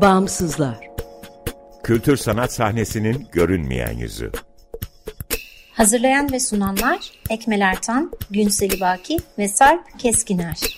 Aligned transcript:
Bağımsızlar. 0.00 0.90
Kültür 1.82 2.16
sanat 2.16 2.52
sahnesinin 2.52 3.26
görünmeyen 3.32 3.92
yüzü. 3.92 4.32
Hazırlayan 5.72 6.32
ve 6.32 6.40
sunanlar 6.40 7.12
Ekmel 7.30 7.60
Ertan, 7.60 8.10
Günseli 8.30 8.80
Baki 8.80 9.16
ve 9.38 9.48
Sarp 9.48 9.98
Keskiner. 9.98 10.77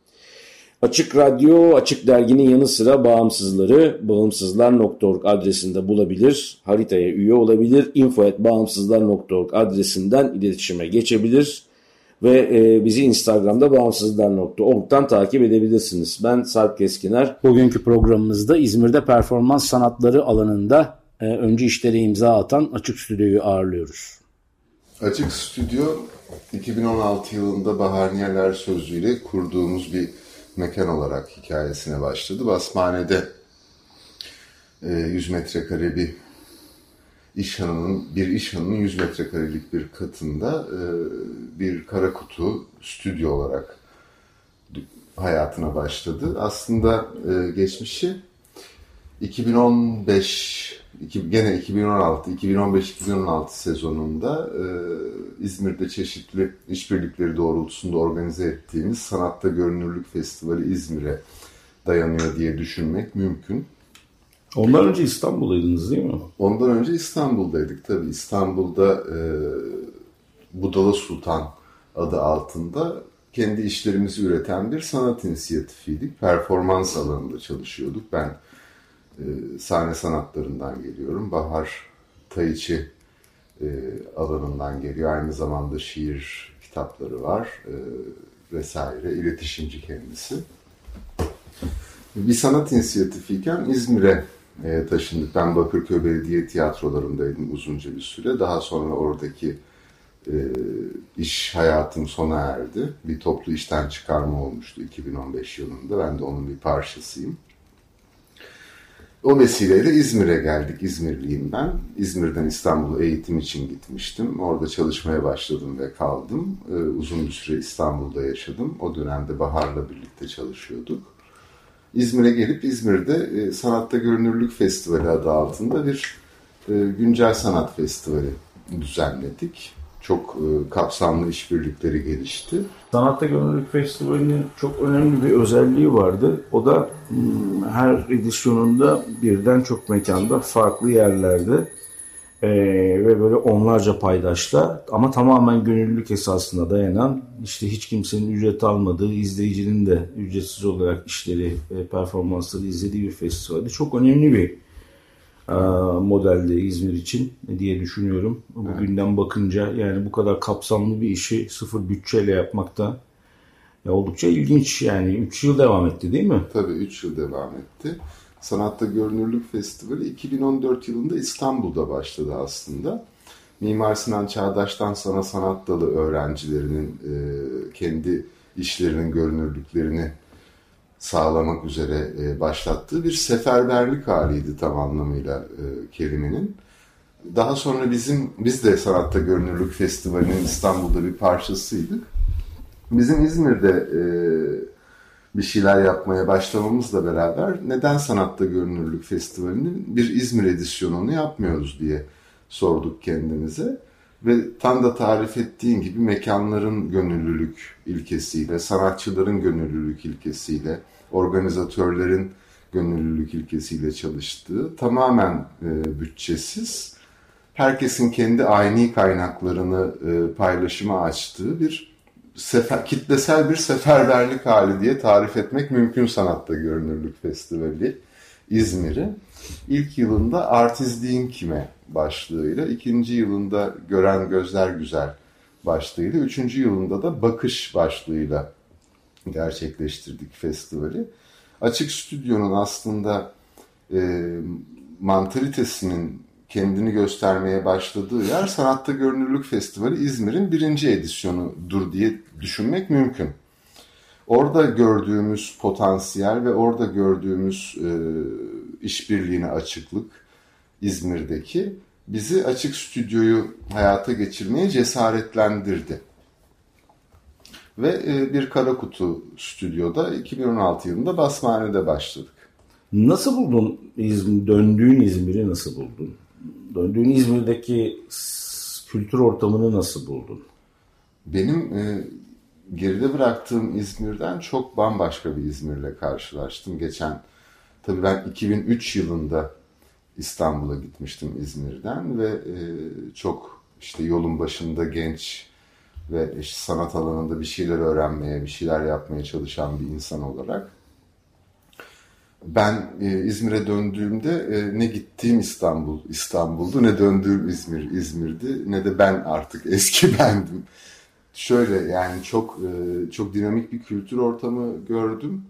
Açık 0.81 1.15
Radyo, 1.15 1.75
Açık 1.75 2.07
Dergi'nin 2.07 2.49
yanı 2.49 2.67
sıra 2.67 3.03
bağımsızları 3.03 3.99
bağımsızlar.org 4.01 5.25
adresinde 5.25 5.87
bulabilir, 5.87 6.61
haritaya 6.63 7.09
üye 7.09 7.33
olabilir, 7.33 7.91
info.bağımsızlar.org 7.93 9.53
adresinden 9.53 10.33
iletişime 10.33 10.87
geçebilir 10.87 11.63
ve 12.23 12.49
e, 12.51 12.85
bizi 12.85 13.03
Instagram'da 13.03 13.71
bağımsızlar.org'dan 13.71 15.07
takip 15.07 15.41
edebilirsiniz. 15.41 16.19
Ben 16.23 16.43
Sarp 16.43 16.77
Keskiner. 16.77 17.35
Bugünkü 17.43 17.83
programımızda 17.83 18.57
İzmir'de 18.57 19.05
performans 19.05 19.65
sanatları 19.65 20.23
alanında 20.23 20.99
e, 21.19 21.25
öncü 21.25 21.65
işlere 21.65 21.97
imza 21.97 22.35
atan 22.35 22.69
Açık 22.73 22.99
Stüdyo'yu 22.99 23.43
ağırlıyoruz. 23.43 24.19
Açık 25.01 25.31
Stüdyo 25.31 25.83
2016 26.53 27.35
yılında 27.35 27.79
Bahar 27.79 28.15
Niyeler 28.15 28.53
sözlüğüyle 28.53 29.23
kurduğumuz 29.23 29.93
bir 29.93 30.09
mekan 30.57 30.87
olarak 30.87 31.29
hikayesine 31.29 32.01
başladı. 32.01 32.45
Basmane'de 32.45 33.29
100 34.81 35.29
e, 35.29 35.33
metrekare 35.33 35.95
bir 35.95 36.15
iş 37.35 37.59
hanının, 37.59 38.15
bir 38.15 38.27
iş 38.27 38.53
hanının 38.53 38.75
100 38.75 38.99
metrekarelik 38.99 39.73
bir 39.73 39.87
katında 39.87 40.67
e, 40.71 40.79
bir 41.59 41.87
kara 41.87 42.13
kutu 42.13 42.65
stüdyo 42.81 43.31
olarak 43.31 43.77
hayatına 45.15 45.75
başladı. 45.75 46.35
Aslında 46.39 47.07
e, 47.29 47.51
geçmişi 47.51 48.21
2015 49.21 50.80
gene 51.29 51.57
2016, 51.57 52.31
2015-2016 52.31 53.49
sezonunda 53.49 54.49
e, 54.57 54.63
İzmir'de 55.45 55.89
çeşitli 55.89 56.51
işbirlikleri 56.67 57.37
doğrultusunda 57.37 57.97
organize 57.97 58.45
ettiğimiz 58.45 58.99
Sanatta 58.99 59.47
Görünürlük 59.47 60.13
Festivali 60.13 60.73
İzmir'e 60.73 61.21
dayanıyor 61.85 62.35
diye 62.35 62.57
düşünmek 62.57 63.15
mümkün. 63.15 63.65
Ondan 64.55 64.87
önce 64.87 65.03
İstanbul'daydınız 65.03 65.91
değil 65.91 66.03
mi? 66.03 66.21
Ondan 66.39 66.69
önce 66.69 66.93
İstanbul'daydık 66.93 67.85
tabii. 67.85 68.09
İstanbul'da 68.09 68.93
e, 68.93 69.17
Budala 70.53 70.93
Sultan 70.93 71.51
adı 71.95 72.21
altında 72.21 73.03
kendi 73.33 73.61
işlerimizi 73.61 74.25
üreten 74.25 74.71
bir 74.71 74.81
sanat 74.81 75.23
inisiyatifiydik. 75.23 76.19
Performans 76.19 76.97
alanında 76.97 77.39
çalışıyorduk. 77.39 78.03
Ben 78.13 78.37
e, 79.19 79.59
sahne 79.59 79.95
sanatlarından 79.95 80.83
geliyorum. 80.83 81.31
Bahar 81.31 81.69
Tayiçi 82.29 82.89
e, 83.61 83.67
alanından 84.17 84.81
geliyor. 84.81 85.17
Aynı 85.17 85.33
zamanda 85.33 85.79
şiir 85.79 86.53
kitapları 86.61 87.23
var 87.23 87.49
e, 87.67 87.73
vesaire. 88.55 89.13
İletişimci 89.13 89.81
kendisi. 89.81 90.35
Bir 92.15 92.33
sanat 92.33 92.71
inisiyatifiyken 92.71 93.65
İzmir'e 93.69 94.23
e, 94.63 94.85
taşındık. 94.89 95.35
Ben 95.35 95.55
Bakırköy 95.55 96.03
Belediye 96.03 96.47
Tiyatrolarındaydım 96.47 97.53
uzunca 97.53 97.95
bir 97.95 98.01
süre. 98.01 98.39
Daha 98.39 98.61
sonra 98.61 98.93
oradaki 98.93 99.57
e, 100.27 100.35
iş 101.17 101.55
hayatım 101.55 102.07
sona 102.07 102.39
erdi. 102.39 102.93
Bir 103.03 103.19
toplu 103.19 103.53
işten 103.53 103.89
çıkarma 103.89 104.43
olmuştu 104.43 104.81
2015 104.81 105.59
yılında. 105.59 105.99
Ben 105.99 106.19
de 106.19 106.23
onun 106.23 106.49
bir 106.49 106.57
parçasıyım. 106.57 107.37
O 109.23 109.39
vesileyle 109.39 109.93
İzmir'e 109.93 110.37
geldik. 110.37 110.83
İzmirliyim 110.83 111.49
ben. 111.51 111.71
İzmir'den 111.97 112.45
İstanbul'a 112.45 113.03
eğitim 113.03 113.39
için 113.39 113.69
gitmiştim. 113.69 114.39
Orada 114.39 114.67
çalışmaya 114.67 115.23
başladım 115.23 115.79
ve 115.79 115.93
kaldım. 115.93 116.57
Ee, 116.71 116.73
uzun 116.73 117.27
bir 117.27 117.31
süre 117.31 117.57
İstanbul'da 117.57 118.21
yaşadım. 118.25 118.77
O 118.79 118.95
dönemde 118.95 119.39
Bahar'la 119.39 119.89
birlikte 119.89 120.27
çalışıyorduk. 120.27 121.03
İzmir'e 121.93 122.31
gelip 122.31 122.63
İzmir'de 122.63 123.13
e, 123.15 123.51
Sanatta 123.51 123.97
Görünürlük 123.97 124.51
Festivali 124.51 125.09
adı 125.09 125.31
altında 125.31 125.85
bir 125.85 126.15
e, 126.69 126.73
güncel 126.97 127.33
sanat 127.33 127.75
festivali 127.75 128.29
düzenledik 128.81 129.73
çok 130.01 130.35
e, 130.35 130.69
kapsamlı 130.69 131.29
işbirlikleri 131.29 132.03
gelişti. 132.03 132.57
Sanatta 132.91 133.25
Gönüllülük 133.25 133.71
Festivali'nin 133.71 134.45
çok 134.57 134.79
önemli 134.79 135.23
bir 135.23 135.31
özelliği 135.31 135.93
vardı. 135.93 136.41
O 136.51 136.65
da 136.65 136.89
hmm, 137.07 137.69
her 137.69 137.93
edisyonunda 138.09 139.05
birden 139.21 139.61
çok 139.61 139.89
mekanda, 139.89 140.39
farklı 140.39 140.91
yerlerde 140.91 141.67
e, 142.41 142.49
ve 143.05 143.19
böyle 143.19 143.35
onlarca 143.35 143.99
paydaşla 143.99 144.85
ama 144.91 145.11
tamamen 145.11 145.63
gönüllülük 145.63 146.11
esasına 146.11 146.69
dayanan 146.69 147.23
işte 147.43 147.71
hiç 147.71 147.85
kimsenin 147.85 148.31
ücret 148.31 148.63
almadığı, 148.63 149.13
izleyicinin 149.13 149.85
de 149.85 150.09
ücretsiz 150.17 150.65
olarak 150.65 151.07
işleri, 151.07 151.57
e, 151.71 151.87
performansları 151.87 152.63
izlediği 152.63 153.03
bir 153.03 153.11
festivaldi. 153.11 153.69
Çok 153.69 153.95
önemli 153.95 154.33
bir 154.33 154.55
modelde 155.99 156.55
İzmir 156.55 156.93
için 156.93 157.33
diye 157.59 157.79
düşünüyorum. 157.79 158.43
Bugünden 158.55 159.07
evet. 159.07 159.17
bakınca 159.17 159.71
yani 159.71 160.05
bu 160.05 160.11
kadar 160.11 160.39
kapsamlı 160.39 161.01
bir 161.01 161.09
işi 161.09 161.47
sıfır 161.49 161.89
bütçeyle 161.89 162.31
yapmakta 162.31 162.97
ya 163.85 163.91
oldukça 163.91 164.27
ilginç 164.27 164.81
yani 164.81 165.15
3 165.15 165.43
yıl 165.43 165.57
devam 165.57 165.87
etti 165.87 166.11
değil 166.11 166.27
mi? 166.27 166.41
Tabii 166.53 166.71
3 166.71 167.03
yıl 167.03 167.17
devam 167.17 167.49
etti. 167.49 167.99
Sanatta 168.41 168.85
Görünürlük 168.85 169.51
Festivali 169.51 170.09
2014 170.09 170.87
yılında 170.87 171.17
İstanbul'da 171.17 171.89
başladı 171.89 172.35
aslında. 172.35 173.05
Mimar 173.59 173.95
Sinan 173.95 174.27
Çağdaş'tan 174.27 174.93
sana 174.93 175.23
sanat 175.23 175.67
dalı 175.67 175.95
öğrencilerinin 175.95 176.87
e, 176.87 177.13
kendi 177.73 178.25
işlerinin 178.57 179.11
görünürlüklerini 179.11 180.11
sağlamak 181.01 181.65
üzere 181.65 182.13
e, 182.21 182.39
başlattığı 182.39 183.03
bir 183.03 183.11
seferberlik 183.11 184.07
haliydi 184.07 184.57
tam 184.57 184.79
anlamıyla 184.79 185.37
e, 185.39 185.91
kelimenin. 185.91 186.57
Daha 187.35 187.55
sonra 187.55 187.91
bizim, 187.91 188.33
biz 188.39 188.63
de 188.63 188.77
Sanatta 188.77 189.19
Görünürlük 189.19 189.73
Festivali'nin 189.73 190.43
İstanbul'da 190.43 191.03
bir 191.03 191.13
parçasıydık. 191.13 192.03
Bizim 192.91 193.25
İzmir'de 193.25 193.69
e, 193.69 194.01
bir 195.37 195.43
şeyler 195.43 195.83
yapmaya 195.83 196.27
başlamamızla 196.27 197.05
beraber 197.05 197.59
neden 197.67 197.97
Sanatta 197.97 198.45
Görünürlük 198.45 199.03
Festivali'nin 199.03 199.95
bir 199.95 200.09
İzmir 200.09 200.43
edisyonunu 200.43 201.11
yapmıyoruz 201.11 201.77
diye 201.79 202.05
sorduk 202.49 203.03
kendimize. 203.03 203.77
Ve 204.23 204.57
tam 204.59 204.83
da 204.83 204.95
tarif 204.95 205.37
ettiğin 205.37 205.81
gibi 205.81 205.99
mekanların 205.99 206.91
gönüllülük 206.91 207.75
ilkesiyle, 207.85 208.59
sanatçıların 208.59 209.41
gönüllülük 209.41 210.05
ilkesiyle, 210.05 210.79
organizatörlerin 211.11 212.31
gönüllülük 212.71 213.33
ilkesiyle 213.33 213.91
çalıştığı, 213.91 214.75
tamamen 214.75 215.45
e, 215.61 215.99
bütçesiz, 215.99 216.93
herkesin 217.53 218.11
kendi 218.11 218.45
aynı 218.45 218.93
kaynaklarını 218.93 219.95
e, 220.07 220.33
paylaşıma 220.33 221.01
açtığı 221.01 221.59
bir 221.59 221.91
sefer, 222.35 222.85
kitlesel 222.85 223.49
bir 223.49 223.55
seferberlik 223.55 224.45
hali 224.45 224.81
diye 224.81 224.99
tarif 224.99 225.37
etmek 225.37 225.71
mümkün 225.71 226.05
Sanatta 226.05 226.53
Görünürlük 226.53 227.21
Festivali 227.21 227.97
İzmir'i. 228.49 229.09
İlk 229.67 229.97
yılında 229.97 230.51
Artizliğin 230.51 231.27
Kime 231.27 231.69
başlığıyla, 231.87 232.65
ikinci 232.65 233.13
yılında 233.13 233.75
Gören 233.89 234.29
Gözler 234.29 234.69
Güzel 234.69 235.15
başlığıyla, 235.63 236.19
üçüncü 236.19 236.61
yılında 236.61 237.01
da 237.01 237.21
Bakış 237.21 237.75
başlığıyla 237.75 238.51
gerçekleştirdik 239.29 240.33
festivali. 240.33 241.05
Açık 241.61 241.91
Stüdyo'nun 241.91 242.51
aslında 242.51 243.33
e, 243.93 244.29
mantalitesinin 244.99 246.21
kendini 246.49 246.91
göstermeye 246.91 247.65
başladığı 247.65 248.23
yer 248.25 248.47
Sanatta 248.47 248.91
Görünürlük 248.91 249.45
Festivali 249.45 250.03
İzmir'in 250.03 250.51
birinci 250.51 250.89
edisyonudur 250.89 251.93
diye 251.93 252.13
düşünmek 252.41 252.89
mümkün. 252.89 253.29
Orada 254.27 254.65
gördüğümüz 254.65 255.57
potansiyel 255.61 256.43
ve 256.45 256.53
orada 256.53 256.85
gördüğümüz 256.85 257.77
e, 257.77 257.89
işbirliğine 258.81 259.47
açıklık 259.47 260.11
İzmir'deki 260.81 261.73
bizi 262.07 262.45
açık 262.45 262.75
stüdyoyu 262.75 263.55
hayata 263.73 264.13
geçirmeye 264.13 264.69
cesaretlendirdi. 264.69 266.01
Ve 267.81 268.03
e, 268.07 268.33
bir 268.33 268.49
kara 268.49 268.77
kutu 268.77 269.23
stüdyoda 269.37 270.13
2016 270.13 270.89
yılında 270.89 271.17
Basmane'de 271.17 271.87
başladık. 271.87 272.33
Nasıl 272.93 273.37
buldun 273.37 273.79
İzmir, 273.97 274.47
döndüğün 274.47 275.01
İzmir'i 275.01 275.49
nasıl 275.49 275.75
buldun? 275.75 276.15
Döndüğün 276.75 277.09
İzmir'deki 277.09 277.99
kültür 278.87 279.19
ortamını 279.19 279.77
nasıl 279.77 280.07
buldun? 280.07 280.43
Benim 281.25 281.77
e, 281.77 282.07
geride 282.75 283.13
bıraktığım 283.13 283.77
İzmir'den 283.79 284.39
çok 284.39 284.77
bambaşka 284.77 285.37
bir 285.37 285.43
İzmir'le 285.43 285.97
karşılaştım. 285.99 286.79
Geçen, 286.79 287.21
tabii 287.83 288.03
ben 288.03 288.25
2003 288.31 288.95
yılında 288.95 289.51
İstanbul'a 290.17 290.75
gitmiştim 290.75 291.35
İzmir'den 291.39 292.19
ve 292.19 292.27
e, 292.29 292.55
çok 293.13 293.63
işte 293.81 294.03
yolun 294.03 294.39
başında 294.39 294.83
genç 294.83 295.50
ve 296.09 296.33
işte 296.39 296.55
sanat 296.59 296.95
alanında 296.95 297.39
bir 297.39 297.45
şeyler 297.45 297.79
öğrenmeye, 297.79 298.41
bir 298.41 298.47
şeyler 298.47 298.85
yapmaya 298.85 299.23
çalışan 299.23 299.79
bir 299.79 299.87
insan 299.87 300.21
olarak 300.21 300.71
ben 302.45 302.91
e, 303.01 303.23
İzmir'e 303.23 303.67
döndüğümde 303.67 304.31
e, 304.31 304.79
ne 304.79 304.85
gittiğim 304.85 305.39
İstanbul 305.39 305.99
İstanbul'du 306.09 306.83
ne 306.83 306.97
döndüğüm 306.97 307.49
İzmir 307.49 307.91
İzmir'di 307.91 308.71
ne 308.71 308.85
de 308.85 308.99
ben 308.99 309.13
artık 309.13 309.65
eski 309.73 310.19
bendim. 310.19 310.63
Şöyle 311.33 311.91
yani 311.91 312.23
çok 312.23 312.59
e, 312.59 313.11
çok 313.11 313.33
dinamik 313.33 313.71
bir 313.71 313.83
kültür 313.83 314.17
ortamı 314.17 314.85
gördüm. 314.85 315.43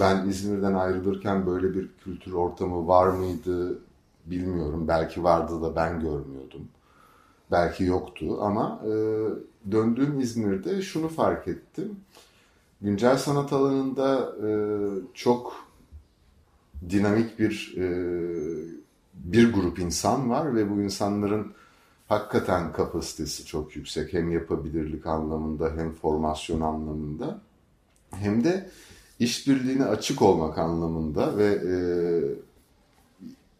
Ben 0.00 0.28
İzmir'den 0.28 0.74
ayrılırken 0.74 1.46
böyle 1.46 1.74
bir 1.74 1.88
kültür 2.04 2.32
ortamı 2.32 2.88
var 2.88 3.08
mıydı 3.08 3.78
bilmiyorum. 4.26 4.88
Belki 4.88 5.24
vardı 5.24 5.62
da 5.62 5.76
ben 5.76 6.00
görmüyordum. 6.00 6.68
Belki 7.50 7.84
yoktu 7.84 8.38
ama 8.40 8.80
e, 8.86 8.92
döndüğüm 9.70 10.20
İzmir'de 10.20 10.82
şunu 10.82 11.08
fark 11.08 11.48
ettim. 11.48 11.96
Güncel 12.80 13.18
sanat 13.18 13.52
alanında 13.52 14.36
e, 14.46 14.50
çok 15.14 15.66
dinamik 16.90 17.38
bir 17.38 17.74
e, 17.76 17.86
bir 19.14 19.52
grup 19.52 19.78
insan 19.78 20.30
var 20.30 20.54
ve 20.54 20.70
bu 20.70 20.82
insanların 20.82 21.52
hakikaten 22.08 22.72
kapasitesi 22.72 23.46
çok 23.46 23.76
yüksek. 23.76 24.12
Hem 24.12 24.32
yapabilirlik 24.32 25.06
anlamında 25.06 25.72
hem 25.76 25.92
formasyon 25.92 26.60
anlamında 26.60 27.40
hem 28.10 28.44
de 28.44 28.70
işbirliğine 29.18 29.84
açık 29.84 30.22
olmak 30.22 30.58
anlamında 30.58 31.38
ve 31.38 31.44
e, 31.46 31.74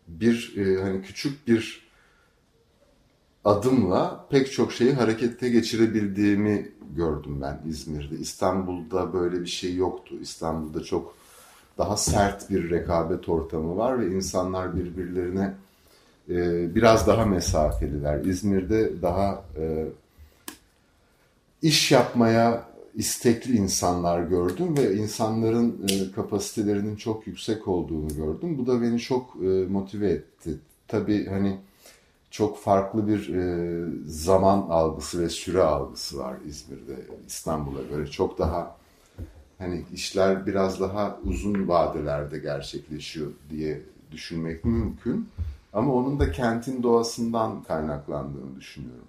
bir 0.09 0.57
e, 0.57 0.83
hani 0.83 1.03
küçük 1.03 1.49
bir 1.49 1.92
adımla 3.45 4.27
pek 4.31 4.53
çok 4.53 4.73
şeyi 4.73 4.93
harekete 4.93 5.49
geçirebildiğimi 5.49 6.69
gördüm 6.97 7.39
ben 7.41 7.61
İzmir'de. 7.69 8.17
İstanbul'da 8.17 9.13
böyle 9.13 9.41
bir 9.41 9.47
şey 9.47 9.75
yoktu. 9.75 10.15
İstanbul'da 10.21 10.85
çok 10.85 11.15
daha 11.79 11.97
sert 11.97 12.51
bir 12.51 12.71
rekabet 12.71 13.29
ortamı 13.29 13.77
var 13.77 14.01
ve 14.01 14.15
insanlar 14.17 14.77
birbirlerine 14.77 15.55
e, 16.29 16.75
biraz 16.75 17.07
daha 17.07 17.27
mesafeliler. 17.27 18.25
İzmir'de 18.25 19.03
daha 19.03 19.45
e, 19.59 19.87
iş 21.63 21.93
yapmaya 21.93 22.73
istekli 22.95 23.57
insanlar 23.57 24.23
gördüm 24.23 24.77
ve 24.77 24.95
insanların 24.95 25.87
e, 25.89 26.13
kapasitelerinin 26.13 26.97
çok 26.97 27.27
yüksek 27.27 27.69
olduğunu 27.69 28.09
gördüm. 28.09 28.59
Bu 28.59 28.67
da 28.67 28.83
beni 28.83 29.01
çok 29.01 29.37
e, 29.43 29.47
motive 29.47 30.11
etti. 30.11 30.59
Tabii 30.89 31.27
hani 31.27 31.59
çok 32.33 32.59
farklı 32.59 33.09
bir 33.09 33.35
e, 33.35 33.85
zaman 34.07 34.59
algısı 34.59 35.23
ve 35.23 35.29
süre 35.29 35.63
algısı 35.63 36.19
var 36.19 36.37
İzmir'de 36.47 36.97
İstanbul'a 37.27 37.83
göre. 37.83 38.07
Çok 38.07 38.39
daha 38.39 38.77
hani 39.59 39.85
işler 39.93 40.47
biraz 40.47 40.81
daha 40.81 41.19
uzun 41.25 41.69
vadelerde 41.69 42.39
gerçekleşiyor 42.39 43.31
diye 43.51 43.83
düşünmek 44.13 44.65
mümkün. 44.65 45.29
Ama 45.73 45.95
onun 45.95 46.21
da 46.21 46.33
kentin 46.33 46.83
doğasından 46.83 47.63
kaynaklandığını 47.63 48.57
düşünüyorum. 48.61 49.07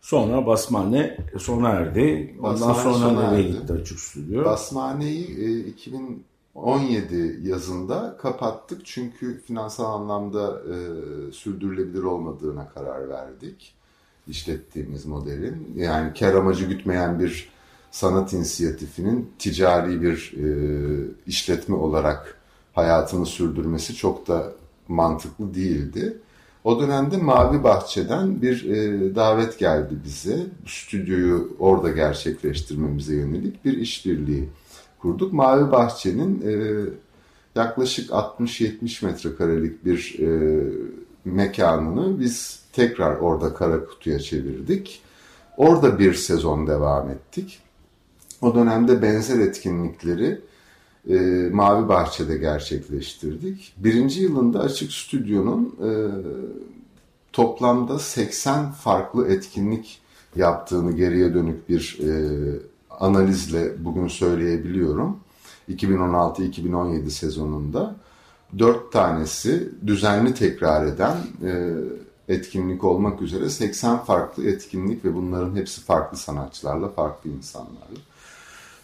Sonra 0.00 0.46
Basmane 0.46 1.16
sona 1.38 1.68
erdi. 1.68 2.36
Ondan 2.38 2.52
Basmane 2.52 2.82
sonra 2.82 3.30
nereye 3.30 3.48
gitti 3.48 3.72
açık 3.72 4.00
stüdyo? 4.00 4.44
Basmane'yi 4.44 5.24
e, 5.24 5.68
2017 6.58 7.48
yazında 7.48 8.16
kapattık 8.20 8.86
çünkü 8.86 9.40
finansal 9.40 9.84
anlamda 9.84 10.62
e, 10.62 10.76
sürdürülebilir 11.32 12.02
olmadığına 12.02 12.68
karar 12.68 13.08
verdik. 13.08 13.74
işlettiğimiz 14.28 15.06
modelin. 15.06 15.74
Yani 15.76 16.14
kar 16.18 16.34
amacı 16.34 16.64
gütmeyen 16.64 17.20
bir 17.20 17.48
sanat 17.90 18.32
inisiyatifinin 18.32 19.32
ticari 19.38 20.02
bir 20.02 20.34
e, 20.36 20.46
işletme 21.26 21.76
olarak 21.76 22.38
hayatını 22.74 23.26
sürdürmesi 23.26 23.94
çok 23.94 24.28
da 24.28 24.52
mantıklı 24.88 25.54
değildi. 25.54 26.18
O 26.64 26.80
dönemde 26.80 27.16
Mavi 27.16 27.64
Bahçe'den 27.64 28.42
bir 28.42 28.64
e, 28.64 29.14
davet 29.14 29.58
geldi 29.58 29.94
bize. 30.04 30.46
Stüdyoyu 30.66 31.56
orada 31.58 31.90
gerçekleştirmemize 31.90 33.14
yönelik 33.14 33.64
bir 33.64 33.78
işbirliği 33.78 34.48
kurduk. 35.02 35.32
Mavi 35.32 35.72
Bahçe'nin 35.72 36.42
e, 36.46 36.84
yaklaşık 37.54 38.10
60-70 38.10 39.04
metrekarelik 39.06 39.84
bir 39.84 40.16
e, 40.18 40.62
mekanını 41.24 42.20
biz 42.20 42.62
tekrar 42.72 43.16
orada 43.16 43.54
kara 43.54 43.84
kutuya 43.84 44.18
çevirdik. 44.18 45.02
Orada 45.56 45.98
bir 45.98 46.14
sezon 46.14 46.66
devam 46.66 47.10
ettik. 47.10 47.60
O 48.40 48.54
dönemde 48.54 49.02
benzer 49.02 49.38
etkinlikleri 49.38 50.40
e, 51.08 51.16
Mavi 51.52 51.88
Bahçe'de 51.88 52.36
gerçekleştirdik. 52.36 53.74
Birinci 53.76 54.22
yılında 54.22 54.60
Açık 54.60 54.92
Stüdyo'nun 54.92 55.76
e, 55.84 55.90
toplamda 57.32 57.98
80 57.98 58.72
farklı 58.72 59.28
etkinlik 59.28 60.00
yaptığını 60.36 60.92
geriye 60.92 61.34
dönük 61.34 61.68
bir 61.68 61.98
e, 62.02 62.10
analizle 63.00 63.84
bugün 63.84 64.08
söyleyebiliyorum. 64.08 65.16
2016-2017 65.70 67.10
sezonunda 67.10 67.96
dört 68.58 68.92
tanesi 68.92 69.68
düzenli 69.86 70.34
tekrar 70.34 70.86
eden 70.86 71.16
e, 71.44 71.74
etkinlik 72.28 72.84
olmak 72.84 73.22
üzere 73.22 73.50
80 73.50 73.98
farklı 73.98 74.46
etkinlik 74.46 75.04
ve 75.04 75.14
bunların 75.14 75.56
hepsi 75.56 75.80
farklı 75.80 76.18
sanatçılarla, 76.18 76.88
farklı 76.88 77.30
insanlarla 77.30 77.98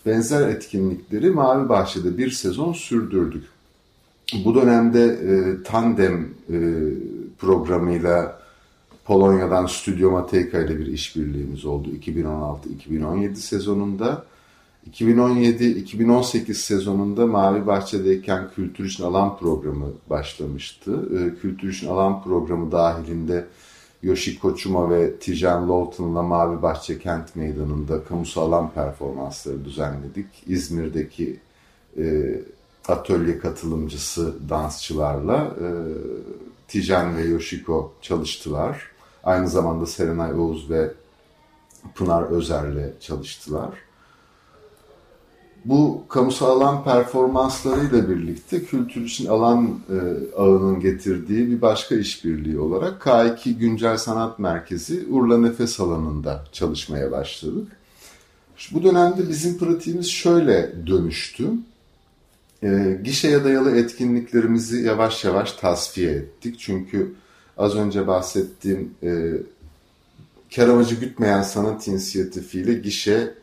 benzer 0.07 0.49
etkinlikleri 0.49 1.31
Mavi 1.31 1.69
Bahçe'de 1.69 2.19
bir 2.19 2.31
sezon 2.31 2.73
sürdürdük. 2.73 3.45
Bu 4.45 4.55
dönemde 4.55 5.05
e, 5.05 5.63
Tandem 5.63 6.29
e, 6.51 6.59
programıyla 7.39 8.44
Polonya'dan 9.05 9.67
Studio 9.67 10.11
Matejka 10.11 10.59
ile 10.59 10.79
bir 10.79 10.87
işbirliğimiz 10.87 11.65
oldu 11.65 11.89
2016-2017 12.01 13.35
sezonunda. 13.35 14.25
2017-2018 14.91 16.55
sezonunda 16.55 17.27
Mavi 17.27 17.67
Bahçe'deyken 17.67 18.51
Kültür 18.55 18.85
için 18.85 19.05
Alan 19.05 19.39
programı 19.39 19.87
başlamıştı. 20.11 21.09
E, 21.13 21.41
Kültür 21.41 21.73
için 21.73 21.89
Alan 21.89 22.23
programı 22.23 22.73
dahilinde 22.73 23.47
Yoshiko 24.03 24.57
Chuma 24.57 24.91
ve 24.91 25.17
Tijan 25.17 25.69
Lawton'la 25.69 26.23
Mavi 26.23 26.63
Bahçe 26.63 26.99
Kent 26.99 27.37
Meydanı'nda 27.37 28.05
kamusal 28.05 28.43
alan 28.43 28.71
performansları 28.71 29.65
düzenledik. 29.65 30.27
İzmir'deki 30.47 31.37
e, 31.99 32.35
atölye 32.89 33.39
katılımcısı 33.39 34.35
dansçılarla 34.49 35.57
e, 35.61 35.69
Tijan 36.69 37.17
ve 37.17 37.23
Yoshiko 37.23 37.93
çalıştılar. 38.03 38.94
Aynı 39.25 39.49
zamanda 39.49 39.87
Serenay 39.87 40.33
Oğuz 40.41 40.71
ve 40.71 40.93
Pınar 41.95 42.23
Özer'le 42.23 43.01
çalıştılar. 43.01 43.71
Bu 45.65 46.05
kamusal 46.09 46.61
alan 46.61 46.85
performanslarıyla 46.85 48.09
birlikte 48.09 48.65
kültür 48.65 49.05
için 49.05 49.27
alan 49.27 49.81
e, 49.91 49.97
ağının 50.37 50.81
getirdiği 50.81 51.51
bir 51.51 51.61
başka 51.61 51.95
işbirliği 51.95 52.59
olarak 52.59 53.03
K2 53.03 53.53
Güncel 53.53 53.97
Sanat 53.97 54.39
Merkezi 54.39 55.07
Urla 55.11 55.39
Nefes 55.39 55.81
alanında 55.81 56.45
çalışmaya 56.53 57.13
başladık. 57.13 57.69
Bu 58.73 58.83
dönemde 58.83 59.29
bizim 59.29 59.59
pratiğimiz 59.59 60.11
şöyle 60.11 60.87
dönüştü. 60.87 61.51
E, 62.63 63.01
gişeye 63.05 63.45
dayalı 63.45 63.77
etkinliklerimizi 63.77 64.83
yavaş 64.83 65.25
yavaş 65.25 65.53
tasfiye 65.53 66.13
ettik. 66.13 66.57
Çünkü 66.59 67.15
az 67.57 67.77
önce 67.77 68.07
bahsettiğim 68.07 68.95
e, 69.03 69.33
kar 70.57 70.69
amacı 70.69 70.95
gütmeyen 70.95 71.43
sanat 71.43 71.89
inisiyatifiyle 71.89 72.75
gişe 72.75 73.35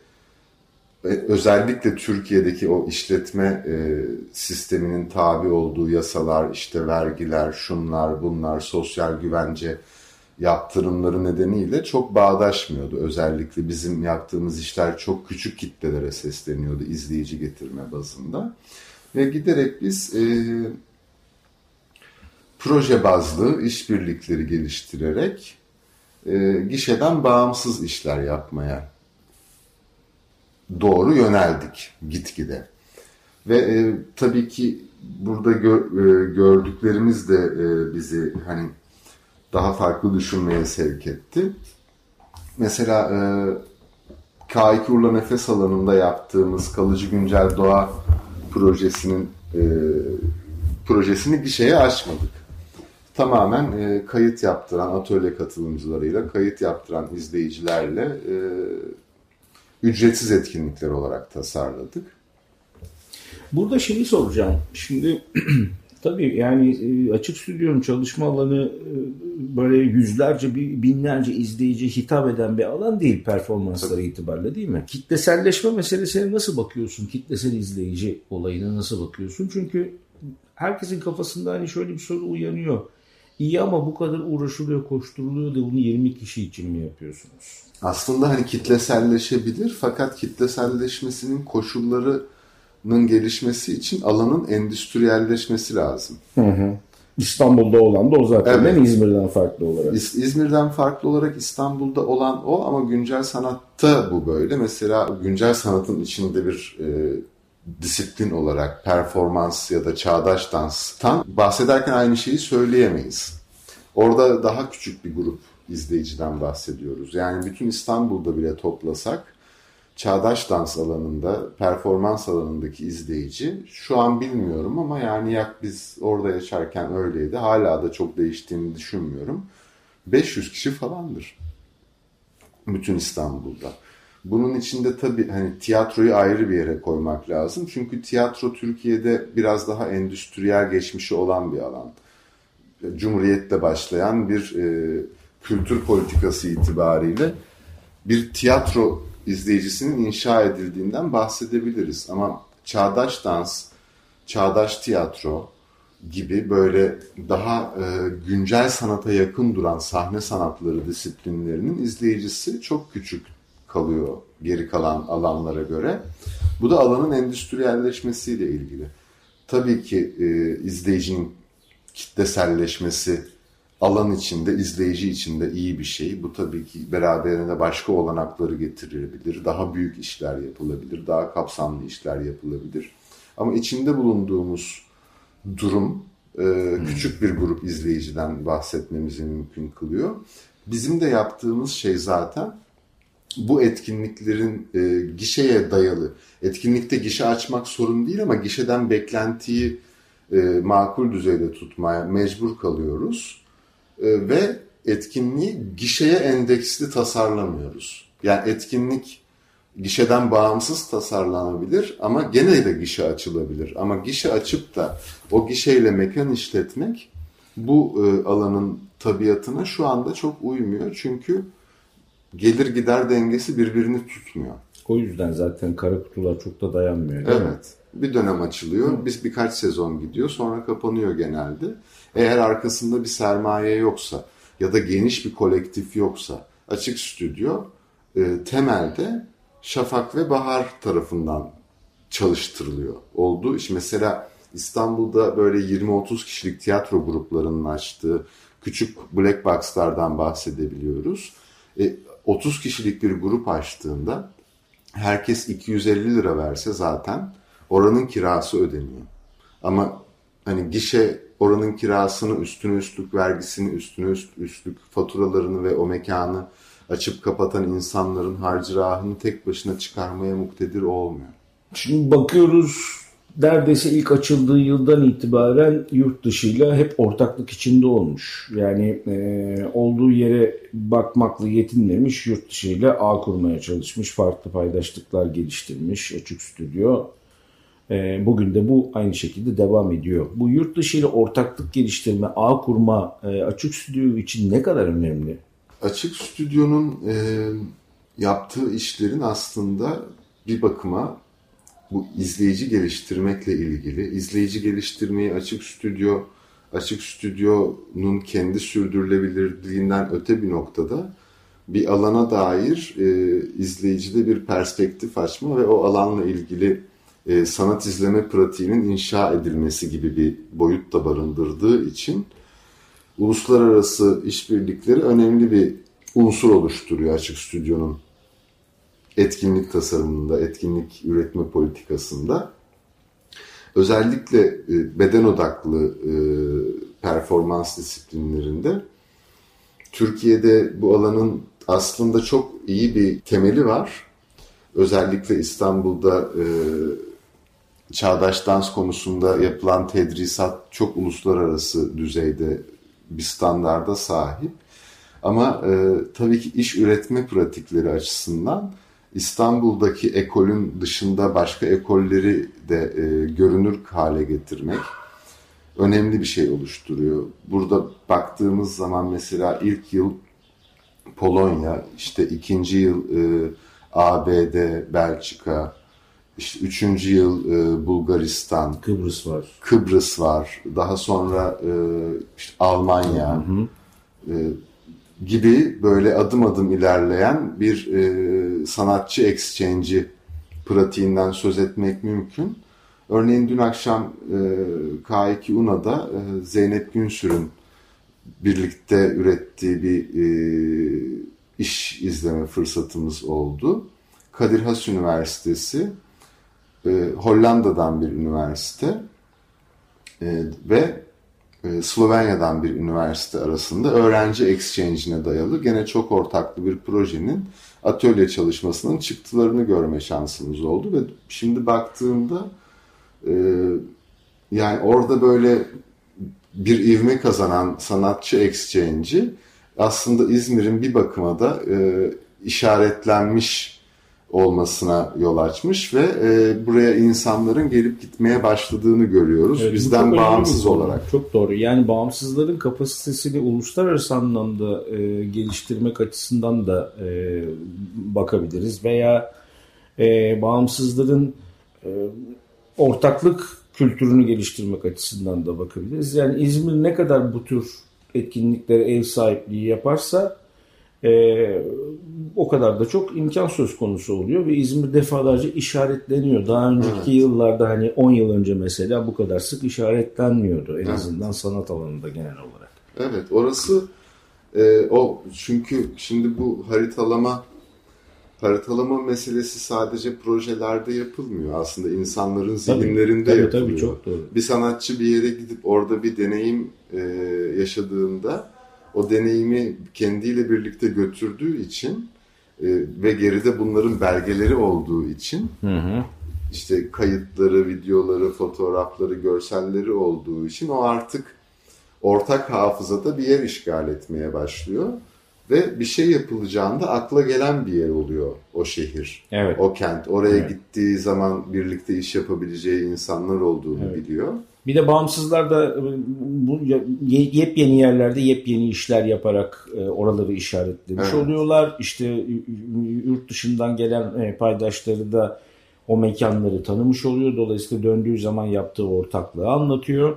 özellikle 1.04 1.94
Türkiye'deki 1.94 2.68
o 2.68 2.88
işletme 2.88 3.64
e, 3.66 4.04
sisteminin 4.32 5.08
tabi 5.08 5.48
olduğu 5.48 5.90
yasalar, 5.90 6.50
işte 6.50 6.86
vergiler, 6.86 7.52
şunlar, 7.52 8.22
bunlar, 8.22 8.60
sosyal 8.60 9.20
güvence 9.20 9.78
yaptırımları 10.38 11.24
nedeniyle 11.24 11.84
çok 11.84 12.14
bağdaşmıyordu. 12.14 12.96
Özellikle 12.96 13.68
bizim 13.68 14.02
yaptığımız 14.02 14.60
işler 14.60 14.98
çok 14.98 15.28
küçük 15.28 15.58
kitlelere 15.58 16.12
sesleniyordu 16.12 16.84
izleyici 16.84 17.38
getirme 17.38 17.92
bazında. 17.92 18.54
Ve 19.14 19.24
giderek 19.24 19.82
biz 19.82 20.14
e, 20.14 20.22
proje 22.62 23.04
bazlı 23.04 23.62
işbirlikleri 23.62 24.46
geliştirerek 24.46 25.58
e, 26.26 26.52
gişeden 26.70 27.24
bağımsız 27.24 27.84
işler 27.84 28.22
yapmaya 28.22 28.88
doğru 30.80 31.14
yöneldik 31.14 31.90
gitgide. 32.08 32.68
Ve 33.46 33.58
e, 33.58 33.96
tabii 34.16 34.48
ki 34.48 34.84
burada 35.20 35.52
gö, 35.52 35.76
e, 35.76 36.34
gördüklerimiz 36.34 37.28
de 37.28 37.34
e, 37.34 37.94
bizi 37.94 38.34
hani 38.46 38.70
daha 39.52 39.72
farklı 39.72 40.14
düşünmeye 40.14 40.64
sevk 40.64 41.06
etti. 41.06 41.52
Mesela 42.58 43.10
e, 43.10 43.18
K2 44.52 44.92
Urla 44.92 45.12
Nefes 45.12 45.48
alanında 45.48 45.94
yaptığımız 45.94 46.72
kalıcı 46.72 47.06
güncel 47.06 47.56
doğa 47.56 47.92
projesinin 48.50 49.30
e, 49.54 49.62
projesini 50.86 51.42
gişeye 51.42 51.76
açmadık. 51.76 52.41
Tamamen 53.14 53.72
e, 53.72 54.06
kayıt 54.06 54.42
yaptıran 54.42 55.00
atölye 55.00 55.34
katılımcılarıyla, 55.34 56.28
kayıt 56.28 56.60
yaptıran 56.60 57.08
izleyicilerle 57.16 58.02
e, 58.02 58.34
ücretsiz 59.82 60.30
etkinlikler 60.30 60.88
olarak 60.88 61.30
tasarladık. 61.30 62.04
Burada 63.52 63.78
şeyi 63.78 64.04
soracağım. 64.04 64.60
Şimdi 64.72 65.22
tabii 66.02 66.36
yani 66.36 66.70
e, 66.70 67.12
açık 67.12 67.36
stüdyonun 67.36 67.80
çalışma 67.80 68.26
alanı 68.26 68.64
e, 68.64 68.92
böyle 69.56 69.76
yüzlerce, 69.76 70.54
binlerce 70.54 71.32
izleyici 71.32 71.96
hitap 71.96 72.28
eden 72.28 72.58
bir 72.58 72.64
alan 72.64 73.00
değil 73.00 73.24
performansları 73.24 73.94
tabii. 73.94 74.04
itibariyle 74.04 74.54
değil 74.54 74.68
mi? 74.68 74.84
Kitleselleşme 74.86 75.70
meselesine 75.70 76.32
nasıl 76.32 76.56
bakıyorsun? 76.56 77.06
Kitlesel 77.06 77.52
izleyici 77.52 78.20
olayına 78.30 78.76
nasıl 78.76 79.08
bakıyorsun? 79.08 79.50
Çünkü 79.52 79.94
herkesin 80.54 81.00
kafasında 81.00 81.52
hani 81.52 81.68
şöyle 81.68 81.92
bir 81.92 81.98
soru 81.98 82.30
uyanıyor. 82.30 82.80
İyi 83.38 83.60
ama 83.60 83.86
bu 83.86 83.94
kadar 83.94 84.18
uğraşılıyor, 84.18 84.88
koşturuluyor 84.88 85.54
da 85.54 85.70
bunu 85.70 85.78
20 85.78 86.14
kişi 86.14 86.42
için 86.42 86.70
mi 86.70 86.78
yapıyorsunuz? 86.78 87.62
aslında 87.82 88.28
hani 88.28 88.46
kitleselleşebilir 88.46 89.76
fakat 89.80 90.16
kitleselleşmesinin 90.16 91.44
koşullarının 91.44 93.06
gelişmesi 93.06 93.72
için 93.72 94.02
alanın 94.02 94.48
endüstriyelleşmesi 94.48 95.74
lazım. 95.74 96.16
Hı 96.34 96.40
hı. 96.40 96.74
İstanbul'da 97.18 97.80
olan 97.80 98.12
da 98.12 98.16
o 98.16 98.26
zaten 98.26 98.58
evet. 98.58 98.76
değil 98.76 98.86
İzmir'den 98.86 99.28
farklı 99.28 99.66
olarak? 99.66 99.94
İz, 99.94 100.16
İzmir'den 100.16 100.68
farklı 100.68 101.08
olarak 101.08 101.36
İstanbul'da 101.36 102.06
olan 102.06 102.46
o 102.46 102.64
ama 102.64 102.90
güncel 102.90 103.22
sanatta 103.22 104.08
bu 104.10 104.26
böyle. 104.26 104.56
Mesela 104.56 105.18
güncel 105.22 105.54
sanatın 105.54 106.00
içinde 106.00 106.46
bir 106.46 106.78
e, 106.80 106.86
disiplin 107.82 108.30
olarak 108.30 108.84
performans 108.84 109.70
ya 109.70 109.84
da 109.84 109.96
çağdaş 109.96 110.52
danstan 110.52 111.24
bahsederken 111.26 111.92
aynı 111.92 112.16
şeyi 112.16 112.38
söyleyemeyiz. 112.38 113.42
Orada 113.94 114.42
daha 114.42 114.70
küçük 114.70 115.04
bir 115.04 115.14
grup 115.14 115.40
izleyiciden 115.68 116.40
bahsediyoruz. 116.40 117.14
Yani 117.14 117.46
bütün 117.46 117.68
İstanbul'da 117.68 118.36
bile 118.36 118.56
toplasak 118.56 119.34
çağdaş 119.96 120.50
dans 120.50 120.78
alanında, 120.78 121.56
performans 121.56 122.28
alanındaki 122.28 122.86
izleyici 122.86 123.62
şu 123.66 123.98
an 123.98 124.20
bilmiyorum 124.20 124.78
ama 124.78 124.98
yani 124.98 125.32
yak 125.32 125.62
biz 125.62 125.96
orada 126.00 126.30
yaşarken 126.30 126.94
öyleydi. 126.94 127.36
Hala 127.36 127.82
da 127.82 127.92
çok 127.92 128.16
değiştiğini 128.16 128.74
düşünmüyorum. 128.74 129.46
500 130.06 130.52
kişi 130.52 130.70
falandır. 130.70 131.38
Bütün 132.66 132.96
İstanbul'da. 132.96 133.72
Bunun 134.24 134.54
içinde 134.54 134.96
tabii 134.96 135.28
hani 135.28 135.58
tiyatroyu 135.58 136.16
ayrı 136.16 136.50
bir 136.50 136.56
yere 136.56 136.80
koymak 136.80 137.30
lazım. 137.30 137.66
Çünkü 137.72 138.02
tiyatro 138.02 138.52
Türkiye'de 138.52 139.26
biraz 139.36 139.68
daha 139.68 139.88
endüstriyel 139.88 140.70
geçmişi 140.70 141.14
olan 141.14 141.52
bir 141.52 141.58
alan. 141.58 141.92
Cumhuriyet'te 142.96 143.62
başlayan 143.62 144.28
bir 144.28 144.56
e, 144.56 145.00
kültür 145.42 145.80
politikası 145.80 146.48
itibariyle 146.48 147.34
bir 148.04 148.32
tiyatro 148.32 149.02
izleyicisinin 149.26 150.04
inşa 150.04 150.42
edildiğinden 150.42 151.12
bahsedebiliriz. 151.12 152.10
Ama 152.10 152.42
çağdaş 152.64 153.24
dans, 153.24 153.64
çağdaş 154.26 154.76
tiyatro 154.76 155.52
gibi 156.10 156.50
böyle 156.50 156.98
daha 157.28 157.74
e, 157.78 158.08
güncel 158.28 158.68
sanata 158.68 159.12
yakın 159.12 159.54
duran 159.54 159.78
sahne 159.78 160.20
sanatları 160.20 160.86
disiplinlerinin 160.86 161.82
izleyicisi 161.82 162.60
çok 162.60 162.92
küçük 162.92 163.26
kalıyor 163.72 164.16
geri 164.42 164.68
kalan 164.68 165.04
alanlara 165.08 165.62
göre. 165.62 166.00
Bu 166.60 166.70
da 166.70 166.78
alanın 166.80 167.10
endüstriyelleşmesiyle 167.10 168.46
ilgili. 168.46 168.86
Tabii 169.46 169.82
ki 169.82 170.14
e, 170.18 170.26
izleyicinin 170.64 171.32
kitleselleşmesi 171.94 173.24
alan 173.80 174.12
içinde, 174.12 174.54
izleyici 174.54 175.10
içinde 175.10 175.52
iyi 175.52 175.78
bir 175.78 175.84
şey. 175.84 176.22
Bu 176.22 176.32
tabii 176.32 176.64
ki 176.66 176.92
beraberinde 176.92 177.60
başka 177.60 177.92
olanakları 177.92 178.56
getirebilir. 178.56 179.44
Daha 179.44 179.74
büyük 179.74 179.98
işler 179.98 180.38
yapılabilir, 180.38 181.06
daha 181.06 181.34
kapsamlı 181.34 181.86
işler 181.86 182.20
yapılabilir. 182.20 182.92
Ama 183.36 183.54
içinde 183.54 183.96
bulunduğumuz 183.96 184.82
durum 185.56 186.04
e, 186.38 186.76
küçük 186.86 187.22
bir 187.22 187.30
grup 187.30 187.64
izleyiciden 187.64 188.46
bahsetmemizi 188.46 189.22
mümkün 189.22 189.68
kılıyor. 189.68 190.16
Bizim 190.66 191.00
de 191.00 191.06
yaptığımız 191.06 191.70
şey 191.70 191.96
zaten 191.96 192.54
bu 193.36 193.62
etkinliklerin 193.62 194.68
e, 194.74 195.12
gişeye 195.16 195.70
dayalı. 195.70 196.12
Etkinlikte 196.42 196.96
gişe 196.96 197.26
açmak 197.26 197.68
sorun 197.68 198.06
değil 198.06 198.22
ama 198.22 198.34
gişeden 198.34 198.90
beklentiyi 198.90 199.80
e, 200.32 200.36
makul 200.62 201.12
düzeyde 201.12 201.52
tutmaya 201.52 202.04
mecbur 202.04 202.58
kalıyoruz 202.58 203.42
ee, 204.02 204.28
ve 204.28 204.58
etkinliği 204.86 205.62
gişeye 205.76 206.16
endeksli 206.16 206.90
tasarlamıyoruz. 206.90 208.04
Yani 208.22 208.50
etkinlik 208.50 209.22
gişeden 209.82 210.30
bağımsız 210.30 210.90
tasarlanabilir 210.90 211.96
ama 212.00 212.22
gene 212.22 212.64
de 212.64 212.72
gişe 212.72 213.04
açılabilir. 213.04 213.74
Ama 213.76 213.96
gişe 213.96 214.32
açıp 214.32 214.76
da 214.76 214.98
o 215.30 215.48
gişeyle 215.48 215.90
mekan 215.90 216.32
işletmek 216.32 217.10
bu 217.56 218.04
e, 218.06 218.28
alanın 218.28 218.80
tabiatına 218.98 219.64
şu 219.64 219.86
anda 219.86 220.14
çok 220.14 220.36
uymuyor. 220.42 220.98
Çünkü 221.02 221.44
gelir 222.36 222.74
gider 222.74 223.10
dengesi 223.10 223.58
birbirini 223.58 224.06
tutmuyor. 224.06 224.54
O 224.88 224.96
yüzden 224.96 225.32
zaten 225.32 225.76
kara 225.76 226.02
kutular 226.02 226.40
çok 226.40 226.60
da 226.60 226.72
dayanmıyor 226.72 227.26
değil 227.26 227.40
evet. 227.42 227.76
mi? 227.94 228.02
Bir 228.02 228.14
dönem 228.14 228.42
açılıyor. 228.42 229.04
Biz 229.04 229.24
birkaç 229.24 229.54
sezon 229.54 230.00
gidiyor. 230.00 230.28
Sonra 230.28 230.64
kapanıyor 230.64 231.14
genelde. 231.14 231.66
Eğer 232.14 232.38
arkasında 232.38 233.02
bir 233.02 233.08
sermaye 233.08 233.76
yoksa 233.76 234.24
ya 234.60 234.72
da 234.72 234.78
geniş 234.78 235.26
bir 235.26 235.34
kolektif 235.34 235.96
yoksa 235.96 236.46
açık 236.68 236.98
stüdyo 236.98 237.64
e, 238.16 238.44
temelde 238.44 239.26
Şafak 239.62 240.16
ve 240.16 240.30
Bahar 240.30 240.80
tarafından 240.80 241.50
çalıştırılıyor. 242.10 242.94
Oldu. 243.14 243.56
İşte 243.56 243.74
mesela 243.74 244.28
İstanbul'da 244.54 245.36
böyle 245.36 245.58
20-30 245.58 246.24
kişilik 246.24 246.60
tiyatro 246.60 247.06
gruplarının 247.06 247.64
açtığı 247.64 248.26
küçük 248.60 249.12
black 249.12 249.44
box'lardan 249.44 250.18
bahsedebiliyoruz. 250.18 251.32
E, 251.80 251.96
30 252.26 252.60
kişilik 252.60 253.02
bir 253.02 253.10
grup 253.10 253.48
açtığında 253.48 254.30
herkes 254.92 255.48
250 255.48 256.16
lira 256.16 256.36
verse 256.36 256.72
zaten 256.72 257.34
oranın 257.70 258.06
kirası 258.06 258.58
ödeniyor. 258.58 259.06
Ama 259.62 260.02
hani 260.44 260.70
gişe 260.70 261.22
oranın 261.40 261.72
kirasını, 261.72 262.40
üstüne 262.40 262.76
üstlük 262.76 263.14
vergisini, 263.14 263.70
üstüne 263.70 264.16
üstlük 264.38 264.78
faturalarını 264.90 265.64
ve 265.64 265.76
o 265.76 265.86
mekanı 265.86 266.46
açıp 266.88 267.22
kapatan 267.22 267.64
insanların 267.64 268.36
harcırahını 268.36 269.18
tek 269.18 269.46
başına 269.46 269.78
çıkarmaya 269.78 270.36
muktedir 270.36 270.82
olmuyor. 270.82 271.28
Şimdi 271.74 272.10
bakıyoruz 272.10 273.01
neredeyse 273.38 273.90
ilk 273.90 274.12
açıldığı 274.12 274.58
yıldan 274.58 275.08
itibaren 275.08 275.86
yurt 275.92 276.24
dışıyla 276.24 276.76
hep 276.76 276.94
ortaklık 276.98 277.50
içinde 277.50 277.86
olmuş. 277.86 278.50
Yani 278.56 279.02
e, 279.06 279.66
olduğu 279.74 280.10
yere 280.10 280.56
bakmakla 280.72 281.48
yetinmemiş, 281.48 282.26
yurt 282.26 282.50
dışıyla 282.50 282.92
ağ 282.92 283.20
kurmaya 283.20 283.60
çalışmış, 283.60 284.10
farklı 284.10 284.50
paydaşlıklar 284.50 285.26
geliştirmiş 285.26 286.12
Açık 286.12 286.42
Stüdyo. 286.42 287.06
E, 287.90 288.26
bugün 288.26 288.54
de 288.54 288.68
bu 288.68 288.90
aynı 288.94 289.14
şekilde 289.14 289.56
devam 289.56 289.92
ediyor. 289.92 290.26
Bu 290.34 290.48
yurt 290.48 290.76
dışıyla 290.76 291.08
ortaklık 291.08 291.72
geliştirme, 291.72 292.26
ağ 292.26 292.60
kurma 292.60 293.18
e, 293.22 293.42
Açık 293.42 293.74
Stüdyo 293.74 294.16
için 294.16 294.52
ne 294.52 294.62
kadar 294.62 294.86
önemli? 294.86 295.36
Açık 295.82 296.16
Stüdyo'nun 296.16 297.00
e, 297.08 297.14
yaptığı 298.18 298.74
işlerin 298.74 299.20
aslında 299.20 300.00
bir 300.46 300.62
bakıma 300.62 301.16
bu 301.92 302.06
izleyici 302.18 302.68
geliştirmekle 302.68 303.52
ilgili. 303.52 304.08
İzleyici 304.08 304.62
geliştirmeyi 304.62 305.34
Açık 305.34 305.62
Stüdyo, 305.62 306.22
Açık 306.72 307.02
Stüdyo'nun 307.02 308.20
kendi 308.20 308.60
sürdürülebilirliğinden 308.60 310.12
öte 310.12 310.42
bir 310.42 310.50
noktada 310.50 311.12
bir 311.68 311.92
alana 311.92 312.30
dair 312.30 312.94
e, 312.98 313.38
izleyicide 313.58 314.26
bir 314.26 314.46
perspektif 314.46 315.18
açma 315.18 315.56
ve 315.56 315.66
o 315.66 315.84
alanla 315.84 316.24
ilgili 316.24 316.80
e, 317.26 317.46
sanat 317.46 317.86
izleme 317.86 318.28
pratiğinin 318.28 318.90
inşa 318.90 319.32
edilmesi 319.32 319.90
gibi 319.90 320.16
bir 320.16 320.34
boyut 320.52 320.92
da 320.92 321.04
barındırdığı 321.04 321.84
için 321.84 322.26
uluslararası 323.18 324.22
işbirlikleri 324.26 325.00
önemli 325.02 325.50
bir 325.52 325.74
unsur 326.14 326.50
oluşturuyor 326.50 327.14
Açık 327.14 327.38
Stüdyo'nun 327.38 327.98
etkinlik 329.16 329.72
tasarımında, 329.72 330.40
etkinlik 330.40 331.02
üretme 331.04 331.48
politikasında. 331.48 332.52
Özellikle 333.74 334.46
e, 334.46 334.98
beden 334.98 335.24
odaklı 335.24 335.86
e, 335.86 336.12
performans 337.02 337.78
disiplinlerinde 337.78 338.82
Türkiye'de 339.92 340.82
bu 340.82 340.96
alanın 340.96 341.42
aslında 341.68 342.20
çok 342.20 342.52
iyi 342.66 342.94
bir 342.94 343.20
temeli 343.20 343.66
var. 343.66 344.06
Özellikle 344.74 345.38
İstanbul'da 345.38 346.20
e, 346.20 346.44
çağdaş 347.92 348.46
dans 348.46 348.72
konusunda 348.72 349.36
yapılan 349.36 349.88
tedrisat 349.88 350.72
çok 350.72 350.96
uluslararası 350.96 351.98
düzeyde 351.98 352.62
bir 353.10 353.22
standarda 353.22 353.96
sahip. 353.96 354.50
Ama 355.22 355.62
e, 355.66 355.94
tabii 356.14 356.40
ki 356.40 356.52
iş 356.54 356.76
üretme 356.76 357.26
pratikleri 357.26 357.90
açısından 357.90 358.72
İstanbul'daki 359.14 360.08
ekolün 360.10 360.74
dışında 360.80 361.34
başka 361.34 361.66
ekolleri 361.66 362.48
de 362.68 362.92
e, 362.96 363.32
görünür 363.32 363.84
hale 363.84 364.22
getirmek 364.22 364.78
önemli 365.78 366.20
bir 366.20 366.24
şey 366.24 366.50
oluşturuyor. 366.50 367.24
Burada 367.46 367.84
baktığımız 368.08 368.76
zaman 368.76 369.06
mesela 369.06 369.58
ilk 369.62 369.92
yıl 369.92 370.12
Polonya, 371.16 371.84
işte 371.96 372.28
ikinci 372.28 372.78
yıl 372.78 373.04
e, 373.16 373.50
ABD, 373.92 374.54
Belçika, 374.94 375.76
işte 376.38 376.60
üçüncü 376.60 377.14
yıl 377.14 377.52
e, 377.52 377.86
Bulgaristan, 377.86 378.80
Kıbrıs 378.80 379.26
var. 379.26 379.46
Kıbrıs 379.60 380.20
var, 380.20 380.62
daha 380.76 380.96
sonra 380.96 381.60
e, 381.62 381.70
işte 382.38 382.54
Almanya 382.60 383.36
hı 383.36 383.52
hı. 383.52 383.68
E, 384.28 384.34
gibi 385.26 385.82
böyle 385.82 386.14
adım 386.14 386.46
adım 386.46 386.72
ilerleyen 386.72 387.60
bir 387.60 387.86
e, 387.92 388.02
sanatçı 388.66 389.22
exchange'i 389.22 390.06
pratiğinden 390.66 391.32
söz 391.32 391.58
etmek 391.58 392.04
mümkün. 392.04 392.58
Örneğin 393.08 393.48
dün 393.48 393.58
akşam 393.58 394.12
e, 394.32 394.36
K2 395.08 395.52
UNA'da 395.52 396.10
e, 396.12 396.44
Zeynep 396.44 396.94
Günsür'ün 396.94 397.50
birlikte 398.40 399.06
ürettiği 399.06 399.82
bir 399.82 400.14
e, 400.14 401.22
iş 401.58 402.02
izleme 402.02 402.46
fırsatımız 402.46 403.24
oldu. 403.24 403.86
Kadir 404.32 404.60
Has 404.60 404.88
Üniversitesi, 404.88 405.92
e, 406.86 406.90
Hollanda'dan 407.16 408.00
bir 408.00 408.08
üniversite 408.08 409.00
e, 410.22 410.44
ve 410.64 411.02
e, 411.64 411.82
Slovenya'dan 411.82 412.62
bir 412.62 412.70
üniversite 412.70 413.38
arasında 413.40 413.94
öğrenci 413.94 414.46
exchange'ine 414.46 415.24
dayalı 415.24 415.62
gene 415.62 415.86
çok 415.86 416.12
ortaklı 416.12 416.66
bir 416.66 416.78
projenin 416.78 417.44
atölye 417.82 418.28
çalışmasının 418.28 418.98
çıktılarını 418.98 419.62
görme 419.62 420.00
şansımız 420.00 420.64
oldu 420.64 420.92
ve 420.92 420.98
şimdi 421.28 421.66
baktığımda 421.66 422.46
e, 423.26 423.32
yani 424.52 424.80
orada 424.80 425.22
böyle 425.22 425.66
bir 426.54 426.78
ivme 426.78 427.20
kazanan 427.20 427.76
sanatçı 427.78 428.38
exchange'i 428.38 429.34
aslında 429.78 430.32
İzmir'in 430.32 430.82
bir 430.82 430.94
bakıma 430.94 431.38
da 431.38 431.62
e, 431.70 432.10
işaretlenmiş 432.44 433.71
olmasına 434.32 435.12
yol 435.18 435.36
açmış 435.36 435.94
ve 435.94 436.02
e, 436.22 436.66
buraya 436.66 436.96
insanların 436.96 437.70
gelip 437.70 438.00
gitmeye 438.00 438.42
başladığını 438.42 439.04
görüyoruz 439.04 439.62
evet, 439.62 439.72
bizden 439.72 440.12
bağımsız 440.12 440.66
olarak. 440.66 441.10
Çok 441.10 441.32
doğru. 441.32 441.54
Yani 441.54 441.88
bağımsızların 441.88 442.56
kapasitesini 442.56 443.40
uluslararası 443.40 444.14
anlamda 444.14 444.96
e, 444.96 445.24
geliştirmek 445.24 446.00
açısından 446.00 446.66
da 446.66 446.92
e, 447.00 447.42
bakabiliriz 447.94 448.84
veya 448.84 449.32
e, 449.98 450.38
bağımsızların 450.42 451.34
e, 451.84 451.90
ortaklık 452.78 453.58
kültürünü 453.74 454.26
geliştirmek 454.26 454.84
açısından 454.84 455.46
da 455.46 455.58
bakabiliriz. 455.58 456.14
Yani 456.14 456.42
İzmir 456.42 456.82
ne 456.82 456.94
kadar 456.94 457.34
bu 457.34 457.44
tür 457.44 457.66
etkinliklere 458.14 458.94
ev 458.94 459.02
sahipliği 459.02 459.66
yaparsa 459.66 460.41
e, 461.04 461.62
o 462.36 462.48
kadar 462.48 462.80
da 462.80 462.84
çok 462.84 463.16
imkan 463.16 463.46
söz 463.46 463.76
konusu 463.76 464.14
oluyor 464.14 464.46
ve 464.46 464.54
İzmir 464.54 464.92
defalarca 464.92 465.48
işaretleniyor. 465.48 466.46
Daha 466.46 466.70
önceki 466.70 466.94
evet. 466.96 467.08
yıllarda 467.08 467.68
hani 467.68 467.92
10 467.96 468.10
yıl 468.10 468.30
önce 468.30 468.54
mesela 468.54 469.06
bu 469.06 469.14
kadar 469.14 469.38
sık 469.38 469.64
işaretlenmiyordu 469.64 470.72
en 470.72 470.84
evet. 470.84 470.88
azından 470.88 471.32
sanat 471.32 471.70
alanında 471.70 472.08
genel 472.08 472.36
olarak. 472.38 472.72
Evet 472.98 473.24
orası 473.30 473.82
e, 474.54 474.86
o 474.90 475.22
çünkü 475.34 475.86
şimdi 475.96 476.38
bu 476.38 476.64
haritalama 476.68 477.44
haritalama 478.40 479.02
meselesi 479.02 479.60
sadece 479.60 480.16
projelerde 480.16 480.92
yapılmıyor. 480.92 481.60
Aslında 481.60 481.90
insanların 481.90 482.56
zihinlerinde 482.56 483.30
tabii, 483.30 483.50
tabii, 483.50 483.56
yapılıyor. 483.56 483.68
Tabii, 483.68 483.80
çok 483.80 484.06
doğru. 484.06 484.26
Bir 484.34 484.40
sanatçı 484.40 485.00
bir 485.00 485.06
yere 485.06 485.28
gidip 485.28 485.58
orada 485.62 486.02
bir 486.02 486.16
deneyim 486.16 486.70
e, 486.92 486.98
yaşadığında 487.58 488.50
o 488.94 489.10
deneyimi 489.10 489.76
kendiyle 489.94 490.50
birlikte 490.50 490.88
götürdüğü 490.88 491.60
için 491.60 492.08
e, 492.62 492.66
ve 493.02 493.12
geride 493.12 493.58
bunların 493.58 494.00
belgeleri 494.00 494.54
olduğu 494.54 495.08
için 495.08 495.50
hı 495.60 495.76
hı. 495.76 496.04
işte 496.52 496.90
kayıtları, 496.90 497.68
videoları, 497.68 498.32
fotoğrafları, 498.32 499.14
görselleri 499.14 499.92
olduğu 499.92 500.46
için 500.46 500.68
o 500.68 500.82
artık 500.82 501.24
ortak 502.02 502.50
hafızada 502.50 503.18
bir 503.18 503.26
yer 503.26 503.42
işgal 503.42 503.88
etmeye 503.88 504.32
başlıyor 504.32 504.92
ve 505.50 505.80
bir 505.80 505.84
şey 505.84 506.10
yapılacağında 506.10 506.90
akla 506.90 507.22
gelen 507.22 507.66
bir 507.66 507.72
yer 507.72 507.88
oluyor 507.88 508.32
o 508.54 508.64
şehir, 508.64 509.24
evet. 509.32 509.56
o 509.60 509.74
kent. 509.74 510.08
Oraya 510.08 510.36
evet. 510.36 510.48
gittiği 510.48 510.98
zaman 510.98 511.52
birlikte 511.52 511.94
iş 511.94 512.14
yapabileceği 512.14 512.84
insanlar 512.84 513.40
olduğunu 513.40 513.84
evet. 513.84 513.96
biliyor. 513.96 514.32
Bir 514.66 514.74
de 514.74 514.86
bağımsızlar 514.86 515.50
da 515.50 515.64
e, 515.64 515.80
bu 516.18 516.60
yepyeni 517.10 517.78
yerlerde 517.78 518.20
yepyeni 518.20 518.68
işler 518.68 519.04
yaparak 519.04 519.68
e, 519.76 519.88
oraları 519.88 520.32
işaretlemiş 520.32 521.08
evet. 521.12 521.24
oluyorlar. 521.24 521.76
İşte 521.78 522.24
yurt 523.04 523.30
dışından 523.30 523.76
gelen 523.76 524.20
e, 524.20 524.36
paydaşları 524.36 525.12
da 525.12 525.40
o 525.88 525.96
mekanları 525.96 526.62
tanımış 526.62 527.06
oluyor. 527.06 527.36
Dolayısıyla 527.36 527.82
döndüğü 527.82 528.18
zaman 528.18 528.46
yaptığı 528.46 528.88
ortaklığı 528.88 529.48
anlatıyor. 529.48 530.16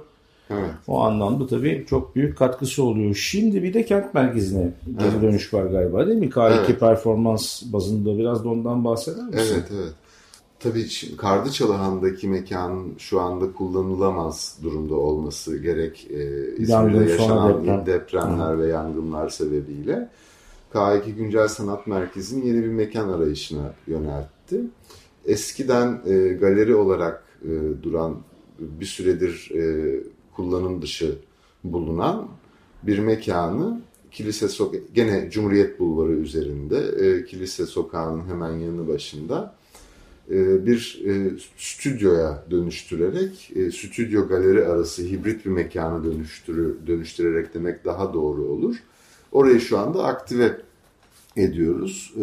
Evet. 0.49 0.69
O 0.87 1.01
anlamda 1.01 1.47
tabii 1.47 1.85
çok 1.89 2.15
büyük 2.15 2.37
katkısı 2.37 2.83
oluyor. 2.83 3.15
Şimdi 3.15 3.63
bir 3.63 3.73
de 3.73 3.85
kent 3.85 4.13
merkezine 4.13 4.71
geri 4.99 5.09
evet. 5.11 5.21
dönüş 5.21 5.53
var 5.53 5.65
galiba 5.65 6.07
değil 6.07 6.19
mi? 6.19 6.29
K2 6.29 6.65
evet. 6.65 6.79
performans 6.79 7.63
bazında 7.65 8.17
biraz 8.17 8.43
da 8.43 8.49
ondan 8.49 8.85
bahseder 8.85 9.25
misin? 9.25 9.55
Evet 9.55 9.71
evet. 9.73 9.93
Tabii 10.59 10.87
Kardı 11.17 11.51
Çalıhan'daki 11.51 12.27
mekan 12.27 12.91
şu 12.97 13.21
anda 13.21 13.53
kullanılamaz 13.53 14.57
durumda 14.63 14.95
olması 14.95 15.57
gerek 15.57 16.07
e, 16.11 16.55
İzmir'de 16.57 17.11
yaşanan 17.11 17.63
deprem. 17.63 17.85
depremler 17.85 18.53
Hı. 18.53 18.59
ve 18.59 18.67
yangınlar 18.67 19.29
sebebiyle. 19.29 20.09
K2 20.73 21.11
Güncel 21.11 21.47
Sanat 21.47 21.87
Merkezi'nin 21.87 22.45
yeni 22.45 22.63
bir 22.63 22.69
mekan 22.69 23.09
arayışına 23.09 23.73
yöneltti. 23.87 24.61
Eskiden 25.25 26.01
e, 26.05 26.27
galeri 26.27 26.75
olarak 26.75 27.23
e, 27.43 27.83
duran 27.83 28.17
bir 28.59 28.85
süredir 28.85 29.51
e, 29.55 29.93
kullanım 30.35 30.81
dışı 30.81 31.15
bulunan 31.63 32.27
bir 32.83 32.99
mekanı 32.99 33.81
Kilise 34.11 34.47
Sokağı, 34.47 34.81
gene 34.93 35.29
Cumhuriyet 35.31 35.79
Bulvarı 35.79 36.11
üzerinde, 36.11 36.77
e, 36.77 37.25
Kilise 37.25 37.65
Sokağı'nın 37.65 38.29
hemen 38.29 38.51
yanı 38.51 38.87
başında 38.87 39.55
bir 40.29 41.01
e, 41.05 41.31
stüdyoya 41.57 42.45
dönüştürerek, 42.51 43.51
e, 43.55 43.71
stüdyo 43.71 44.27
galeri 44.27 44.65
arası 44.65 45.03
hibrit 45.03 45.45
bir 45.45 45.49
mekanı 45.49 46.03
dönüştürü, 46.03 46.77
dönüştürerek 46.87 47.53
demek 47.53 47.85
daha 47.85 48.13
doğru 48.13 48.43
olur. 48.43 48.75
Orayı 49.31 49.61
şu 49.61 49.77
anda 49.77 50.03
aktive 50.03 50.57
ediyoruz. 51.37 52.13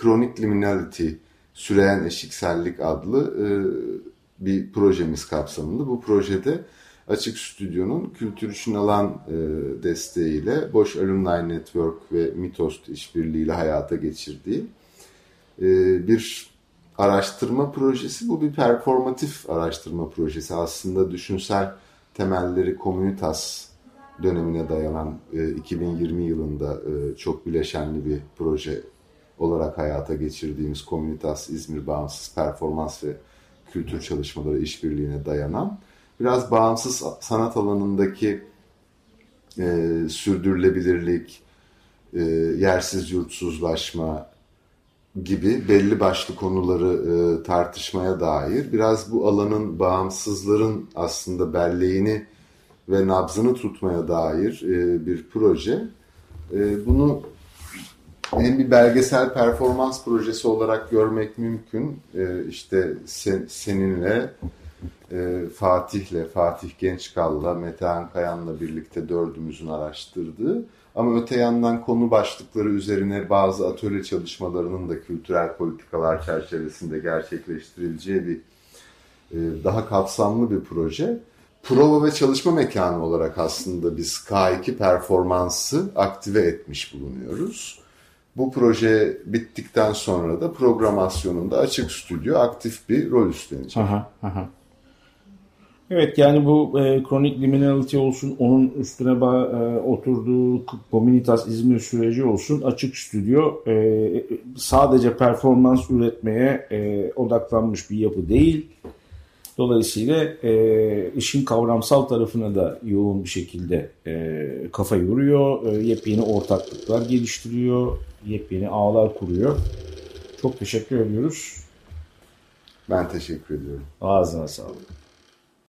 Chronic 0.00 0.42
Liminality, 0.42 1.08
Süreyen 1.54 2.04
Eşiksellik 2.04 2.80
adlı 2.80 3.34
bir 4.40 4.72
projemiz 4.72 5.26
kapsamında. 5.28 5.86
Bu 5.86 6.00
projede 6.00 6.60
Açık 7.08 7.38
Stüdyo'nun 7.38 8.12
Kültür 8.18 8.50
için 8.50 8.74
alan 8.74 9.20
desteğiyle 9.82 10.72
Boş 10.72 10.96
Alumni 10.96 11.48
Network 11.48 12.12
ve 12.12 12.30
Mitost 12.36 12.88
işbirliğiyle 12.88 13.52
hayata 13.52 13.96
geçirdiği 13.96 14.66
bir 16.08 16.53
araştırma 16.98 17.72
projesi. 17.72 18.28
Bu 18.28 18.42
bir 18.42 18.52
performatif 18.52 19.50
araştırma 19.50 20.10
projesi. 20.10 20.54
Aslında 20.54 21.10
düşünsel 21.10 21.74
temelleri 22.14 22.76
Communitas 22.82 23.68
dönemine 24.22 24.68
dayanan 24.68 25.14
2020 25.56 26.22
e, 26.22 26.26
yılında 26.26 26.74
e, 26.74 27.16
çok 27.16 27.46
bileşenli 27.46 28.04
bir 28.04 28.20
proje 28.36 28.80
olarak 29.38 29.78
hayata 29.78 30.14
geçirdiğimiz 30.14 30.84
Communitas 30.84 31.50
İzmir 31.50 31.86
Bağımsız 31.86 32.34
Performans 32.34 33.04
ve 33.04 33.16
Kültür 33.72 34.00
Çalışmaları 34.00 34.58
işbirliğine 34.58 35.24
dayanan 35.24 35.78
biraz 36.20 36.50
bağımsız 36.50 37.02
sanat 37.20 37.56
alanındaki 37.56 38.44
e, 39.58 39.96
sürdürülebilirlik, 40.08 41.42
e, 42.12 42.22
yersiz 42.58 43.10
yurtsuzlaşma, 43.10 44.33
gibi 45.22 45.68
belli 45.68 46.00
başlı 46.00 46.36
konuları 46.36 46.92
e, 46.92 47.42
tartışmaya 47.42 48.20
dair 48.20 48.72
biraz 48.72 49.12
bu 49.12 49.28
alanın 49.28 49.78
bağımsızların 49.78 50.88
aslında 50.94 51.54
belleğini 51.54 52.26
ve 52.88 53.06
nabzını 53.06 53.54
tutmaya 53.54 54.08
dair 54.08 54.62
e, 54.62 55.06
bir 55.06 55.28
proje. 55.32 55.84
E, 56.52 56.86
bunu 56.86 57.22
hem 58.30 58.58
bir 58.58 58.70
belgesel 58.70 59.34
performans 59.34 60.04
projesi 60.04 60.48
olarak 60.48 60.90
görmek 60.90 61.38
mümkün. 61.38 62.00
E, 62.14 62.44
işte 62.48 62.94
sen, 63.06 63.46
seninle, 63.48 64.30
e, 65.12 65.42
Fatih'le, 65.56 66.28
Fatih 66.34 66.70
Gençkal'la, 66.78 67.54
Metehan 67.54 68.10
Kayan'la 68.10 68.60
birlikte 68.60 69.08
dördümüzün 69.08 69.68
araştırdığı 69.68 70.64
ama 70.94 71.20
öte 71.20 71.36
yandan 71.36 71.84
konu 71.84 72.10
başlıkları 72.10 72.68
üzerine 72.68 73.30
bazı 73.30 73.68
atölye 73.68 74.02
çalışmalarının 74.02 74.88
da 74.88 75.02
kültürel 75.02 75.56
politikalar 75.56 76.26
çerçevesinde 76.26 76.98
gerçekleştirileceği 76.98 78.26
bir 78.26 78.40
e, 79.32 79.64
daha 79.64 79.88
kapsamlı 79.88 80.50
bir 80.50 80.60
proje. 80.60 81.18
Prova 81.62 82.06
ve 82.06 82.10
çalışma 82.10 82.52
mekanı 82.52 83.04
olarak 83.04 83.38
aslında 83.38 83.96
biz 83.96 84.24
K2 84.28 84.76
performansı 84.76 85.92
aktive 85.96 86.40
etmiş 86.40 86.94
bulunuyoruz. 86.94 87.80
Bu 88.36 88.52
proje 88.52 89.18
bittikten 89.24 89.92
sonra 89.92 90.40
da 90.40 90.52
programasyonunda 90.52 91.58
açık 91.58 91.92
stüdyo 91.92 92.38
aktif 92.38 92.88
bir 92.88 93.10
rol 93.10 93.28
üstlenecek. 93.28 93.76
Aha, 93.76 94.10
aha. 94.22 94.48
Evet 95.90 96.18
yani 96.18 96.46
bu 96.46 96.80
e, 96.80 97.02
kronik 97.02 97.40
liminality 97.40 97.96
olsun, 97.96 98.36
onun 98.38 98.68
üstüne 98.68 99.10
e, 99.10 99.78
oturduğu 99.78 100.64
Communitas 100.90 101.46
İzmir 101.46 101.80
süreci 101.80 102.24
olsun, 102.24 102.62
açık 102.62 102.96
stüdyo 102.96 103.54
e, 103.66 104.24
sadece 104.56 105.16
performans 105.16 105.90
üretmeye 105.90 106.66
e, 106.70 107.12
odaklanmış 107.16 107.90
bir 107.90 107.98
yapı 107.98 108.28
değil. 108.28 108.66
Dolayısıyla 109.58 110.24
e, 110.42 111.10
işin 111.16 111.44
kavramsal 111.44 112.02
tarafına 112.02 112.54
da 112.54 112.78
yoğun 112.84 113.24
bir 113.24 113.28
şekilde 113.28 113.90
e, 114.06 114.46
kafa 114.72 114.96
yoruyor, 114.96 115.66
e, 115.66 115.82
yepyeni 115.82 116.22
ortaklıklar 116.22 117.02
geliştiriyor, 117.08 117.98
yepyeni 118.26 118.68
ağlar 118.68 119.14
kuruyor. 119.14 119.56
Çok 120.42 120.58
teşekkür 120.58 121.00
ediyoruz. 121.00 121.56
Ben 122.90 123.08
teşekkür 123.08 123.54
ediyorum. 123.54 123.84
Ağzına 124.00 124.48
sağlık. 124.48 125.03